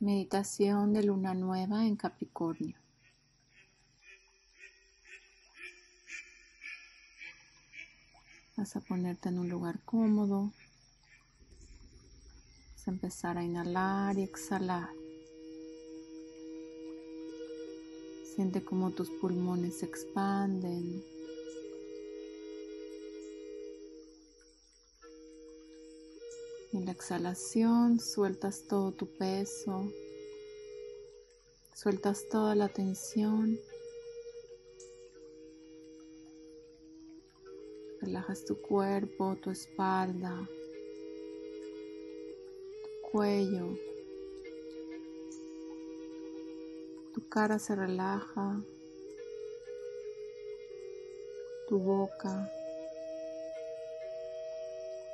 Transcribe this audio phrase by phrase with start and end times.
[0.00, 2.78] Meditación de luna nueva en Capricornio.
[8.56, 10.52] Vas a ponerte en un lugar cómodo.
[12.74, 14.90] Vas a empezar a inhalar y exhalar.
[18.36, 21.02] Siente como tus pulmones se expanden.
[26.70, 29.90] En la exhalación sueltas todo tu peso,
[31.74, 33.58] sueltas toda la tensión,
[38.02, 40.46] relajas tu cuerpo, tu espalda,
[42.82, 43.74] tu cuello,
[47.14, 48.62] tu cara se relaja,
[51.66, 52.52] tu boca,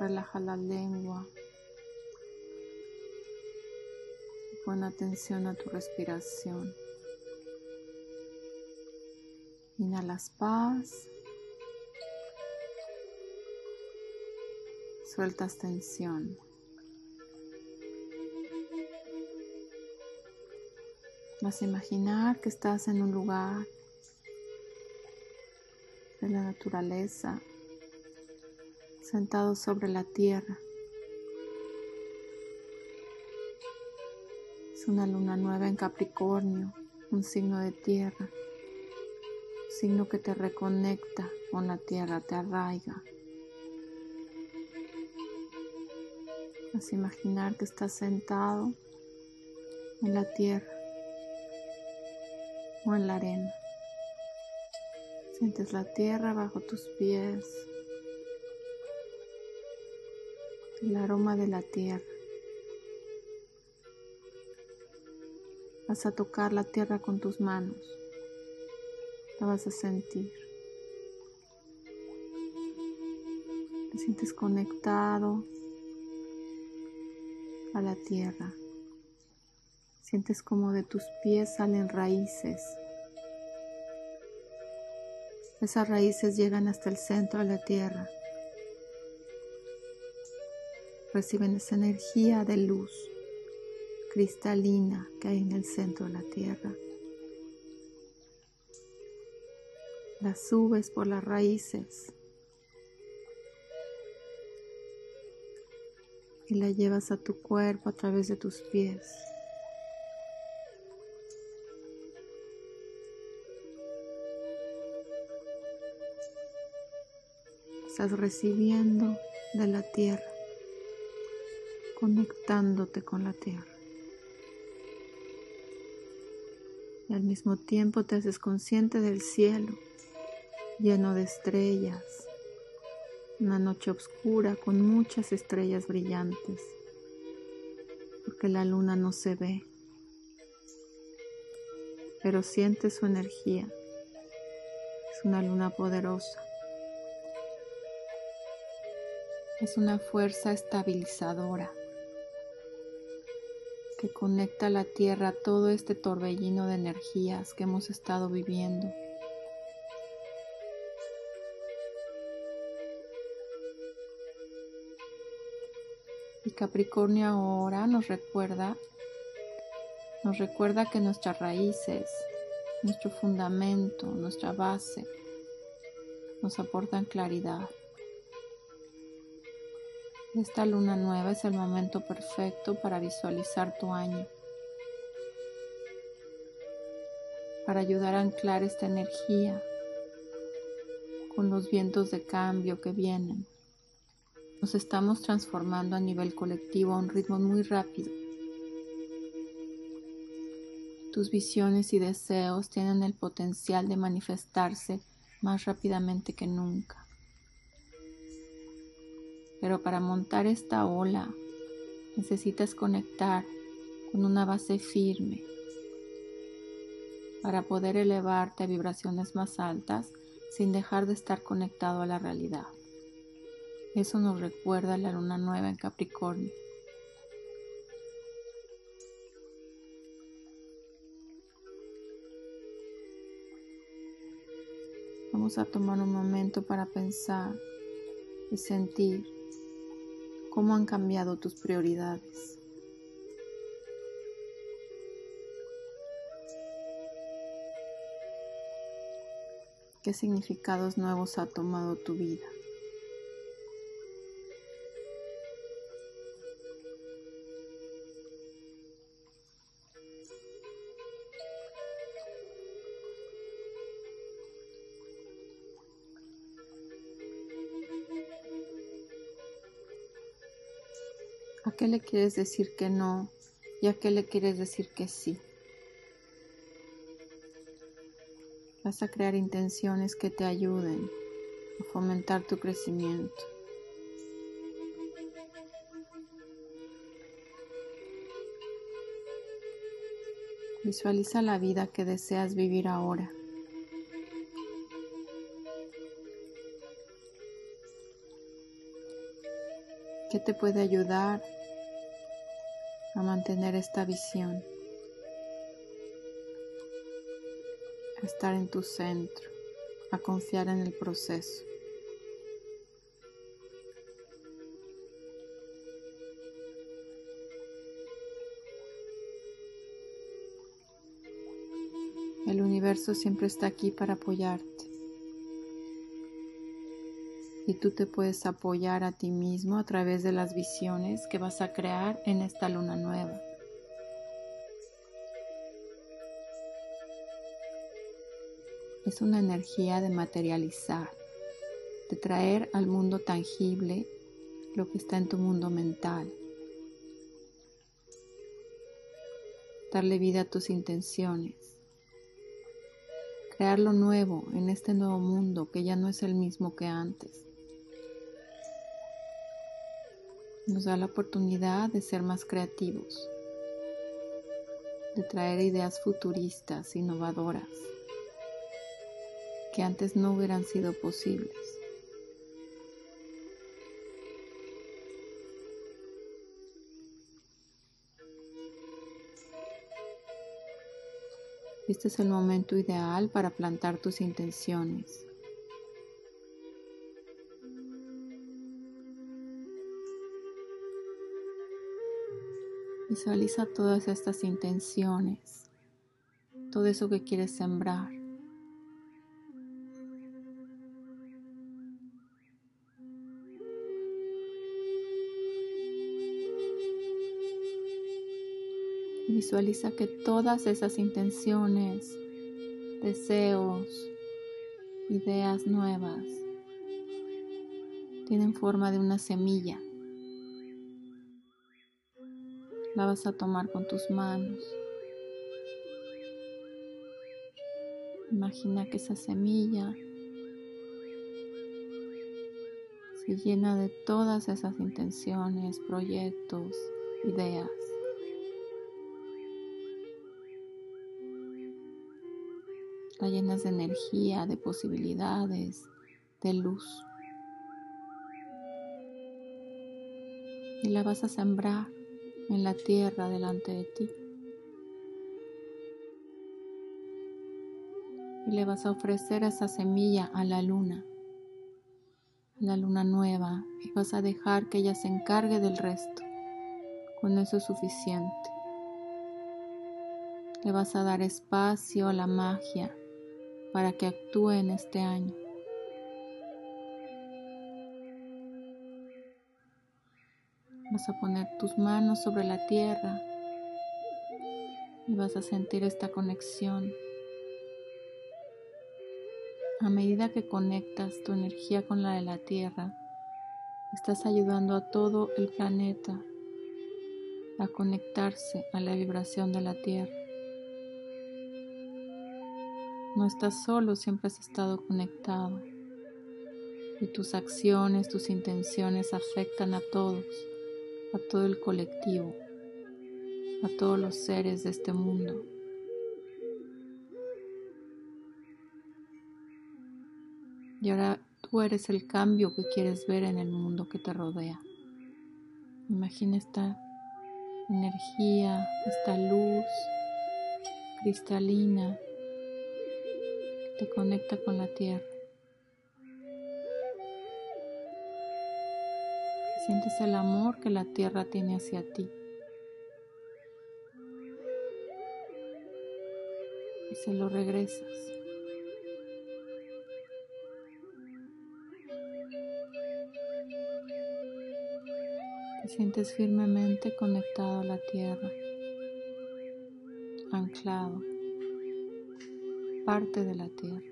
[0.00, 1.26] relaja la lengua.
[4.64, 6.74] Pon atención a tu respiración.
[9.76, 11.06] Inhalas paz.
[15.14, 16.38] Sueltas tensión.
[21.42, 23.66] Vas a imaginar que estás en un lugar
[26.20, 27.40] de la naturaleza,
[29.10, 30.56] sentado sobre la tierra.
[34.72, 36.72] Es una luna nueva en Capricornio,
[37.10, 38.30] un signo de tierra,
[39.80, 43.02] signo que te reconecta con la tierra, te arraiga.
[46.72, 48.72] Vas a imaginar que estás sentado
[50.02, 50.72] en la tierra
[52.84, 53.52] o en la arena.
[55.36, 57.44] Sientes la tierra bajo tus pies,
[60.82, 62.04] el aroma de la tierra.
[65.88, 67.76] Vas a tocar la tierra con tus manos.
[69.40, 70.32] La vas a sentir.
[73.90, 75.44] Te sientes conectado
[77.74, 78.54] a la tierra.
[80.02, 82.62] Sientes como de tus pies salen raíces.
[85.60, 88.08] Esas raíces llegan hasta el centro de la tierra.
[91.12, 92.92] Reciben esa energía de luz
[94.12, 96.72] cristalina que hay en el centro de la tierra.
[100.20, 102.12] La subes por las raíces
[106.46, 109.06] y la llevas a tu cuerpo a través de tus pies.
[117.86, 119.16] Estás recibiendo
[119.54, 120.29] de la tierra,
[122.00, 123.70] conectándote con la tierra.
[127.10, 129.76] y al mismo tiempo te haces consciente del cielo
[130.78, 132.04] lleno de estrellas,
[133.40, 136.60] una noche oscura con muchas estrellas brillantes,
[138.24, 139.64] porque la luna no se ve,
[142.22, 143.66] pero siente su energía,
[145.12, 146.40] es una luna poderosa,
[149.60, 151.72] es una fuerza estabilizadora
[154.00, 158.90] que conecta la tierra a todo este torbellino de energías que hemos estado viviendo.
[166.46, 168.78] Y Capricornio ahora nos recuerda,
[170.24, 172.08] nos recuerda que nuestras raíces,
[172.82, 175.04] nuestro fundamento, nuestra base,
[176.40, 177.68] nos aportan claridad.
[180.34, 184.28] Esta luna nueva es el momento perfecto para visualizar tu año,
[187.66, 189.60] para ayudar a anclar esta energía
[191.34, 193.44] con los vientos de cambio que vienen.
[194.62, 198.12] Nos estamos transformando a nivel colectivo a un ritmo muy rápido.
[201.12, 205.00] Tus visiones y deseos tienen el potencial de manifestarse
[205.40, 207.09] más rápidamente que nunca.
[209.60, 211.34] Pero para montar esta ola
[212.16, 213.44] necesitas conectar
[214.10, 215.42] con una base firme
[217.42, 220.12] para poder elevarte a vibraciones más altas
[220.50, 222.66] sin dejar de estar conectado a la realidad.
[223.94, 226.50] Eso nos recuerda la luna nueva en Capricornio.
[235.32, 237.56] Vamos a tomar un momento para pensar
[238.50, 239.39] y sentir
[240.60, 242.58] cómo han cambiado tus prioridades.
[250.02, 252.44] ¿Qué significados nuevos ha tomado tu vida?
[271.80, 273.30] Qué le quieres decir que no
[273.80, 275.40] y a qué le quieres decir que sí?
[278.84, 281.10] Vas a crear intenciones que te ayuden
[281.80, 283.42] a fomentar tu crecimiento.
[290.84, 293.32] Visualiza la vida que deseas vivir ahora.
[300.30, 301.42] ¿Qué te puede ayudar
[303.20, 304.64] a mantener esta visión?
[308.22, 309.50] A estar en tu centro,
[310.10, 311.64] a confiar en el proceso.
[322.46, 324.89] El universo siempre está aquí para apoyarte
[327.70, 331.60] y tú te puedes apoyar a ti mismo a través de las visiones que vas
[331.60, 333.40] a crear en esta luna nueva.
[339.06, 341.12] Es una energía de materializar,
[342.10, 344.04] de traer al mundo tangible
[344.74, 346.28] lo que está en tu mundo mental.
[349.92, 351.54] Darle vida a tus intenciones.
[353.56, 357.49] Crear lo nuevo en este nuevo mundo que ya no es el mismo que antes.
[360.70, 363.28] Nos da la oportunidad de ser más creativos,
[365.16, 367.68] de traer ideas futuristas, innovadoras,
[369.74, 371.56] que antes no hubieran sido posibles.
[381.88, 385.26] Este es el momento ideal para plantar tus intenciones
[393.10, 395.68] Visualiza todas estas intenciones,
[396.70, 398.08] todo eso que quieres sembrar.
[409.26, 412.16] Visualiza que todas esas intenciones,
[413.02, 413.88] deseos,
[415.08, 416.24] ideas nuevas,
[418.28, 419.80] tienen forma de una semilla.
[422.94, 424.58] La vas a tomar con tus manos.
[428.30, 429.94] Imagina que esa semilla
[433.26, 436.76] se llena de todas esas intenciones, proyectos,
[437.24, 437.68] ideas.
[443.20, 445.88] La llenas de energía, de posibilidades,
[446.40, 447.04] de luz.
[450.82, 451.99] Y la vas a sembrar
[452.50, 454.10] en la tierra delante de ti.
[458.46, 461.04] Y le vas a ofrecer esa semilla a la luna,
[462.60, 466.22] a la luna nueva, y vas a dejar que ella se encargue del resto.
[467.20, 468.50] Con eso es suficiente.
[470.64, 472.94] Le vas a dar espacio a la magia
[473.72, 475.39] para que actúe en este año.
[480.90, 483.22] Vas a poner tus manos sobre la tierra
[485.06, 486.92] y vas a sentir esta conexión.
[489.78, 492.92] A medida que conectas tu energía con la de la tierra,
[493.92, 496.20] estás ayudando a todo el planeta
[497.60, 500.12] a conectarse a la vibración de la tierra.
[503.16, 505.62] No estás solo, siempre has estado conectado.
[507.00, 510.24] Y tus acciones, tus intenciones afectan a todos
[511.12, 512.34] a todo el colectivo,
[513.62, 515.44] a todos los seres de este mundo.
[520.82, 524.60] Y ahora tú eres el cambio que quieres ver en el mundo que te rodea.
[525.88, 526.80] Imagina esta
[527.68, 529.64] energía, esta luz
[531.02, 531.98] cristalina
[533.78, 535.09] que te conecta con la tierra.
[539.70, 542.10] sientes el amor que la tierra tiene hacia ti.
[546.90, 547.86] Y se lo regresas.
[555.62, 558.28] Te sientes firmemente conectado a la tierra,
[560.32, 561.00] anclado,
[562.84, 563.86] parte de la tierra.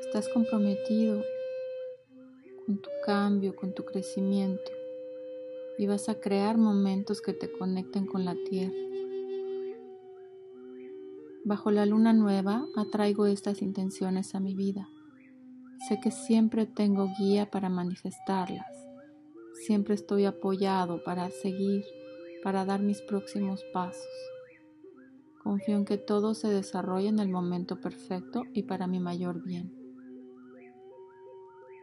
[0.00, 1.22] Estás comprometido
[2.72, 4.70] con tu cambio, con tu crecimiento
[5.76, 8.72] y vas a crear momentos que te conecten con la tierra.
[11.44, 14.88] Bajo la luna nueva atraigo estas intenciones a mi vida.
[15.86, 18.88] Sé que siempre tengo guía para manifestarlas.
[19.66, 21.84] Siempre estoy apoyado para seguir,
[22.42, 24.08] para dar mis próximos pasos.
[25.42, 29.81] Confío en que todo se desarrolle en el momento perfecto y para mi mayor bien.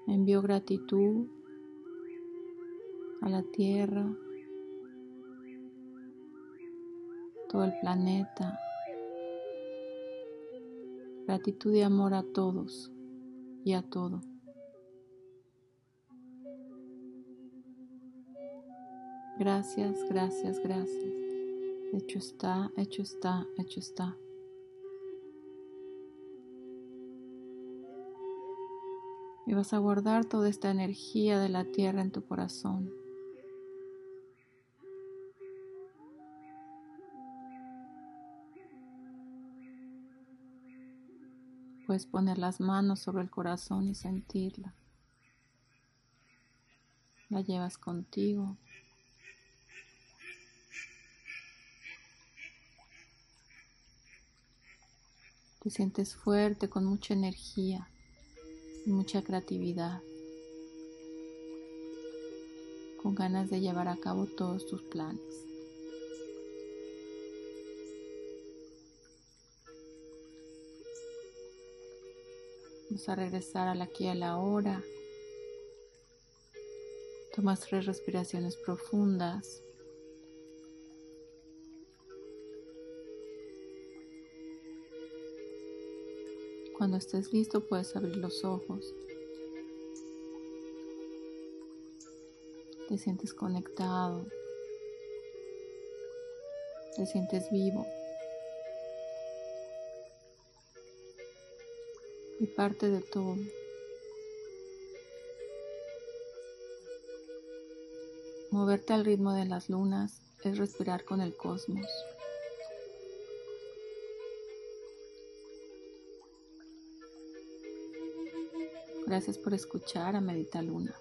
[0.10, 1.28] Envío gratitud
[3.22, 4.12] a la Tierra,
[7.48, 8.58] todo el planeta.
[11.28, 12.92] Gratitud y amor a todos
[13.64, 14.22] y a todo.
[19.38, 21.14] Gracias, gracias, gracias.
[21.94, 24.18] Hecho está, hecho está, hecho está.
[29.50, 32.94] Y vas a guardar toda esta energía de la tierra en tu corazón.
[41.88, 44.76] Puedes poner las manos sobre el corazón y sentirla.
[47.30, 48.56] La llevas contigo.
[55.64, 57.90] Te sientes fuerte, con mucha energía
[58.90, 60.02] mucha creatividad,
[63.02, 65.46] con ganas de llevar a cabo todos tus planes.
[72.90, 74.82] Vamos a regresar al aquí a la hora.
[77.36, 79.62] Tomas tres respiraciones profundas.
[86.80, 88.96] Cuando estés listo puedes abrir los ojos.
[92.88, 94.26] Te sientes conectado.
[96.96, 97.86] Te sientes vivo.
[102.40, 103.36] y parte de todo.
[108.52, 111.86] Moverte al ritmo de las lunas es respirar con el cosmos.
[119.10, 120.94] Gracias por escuchar a Medita Luna.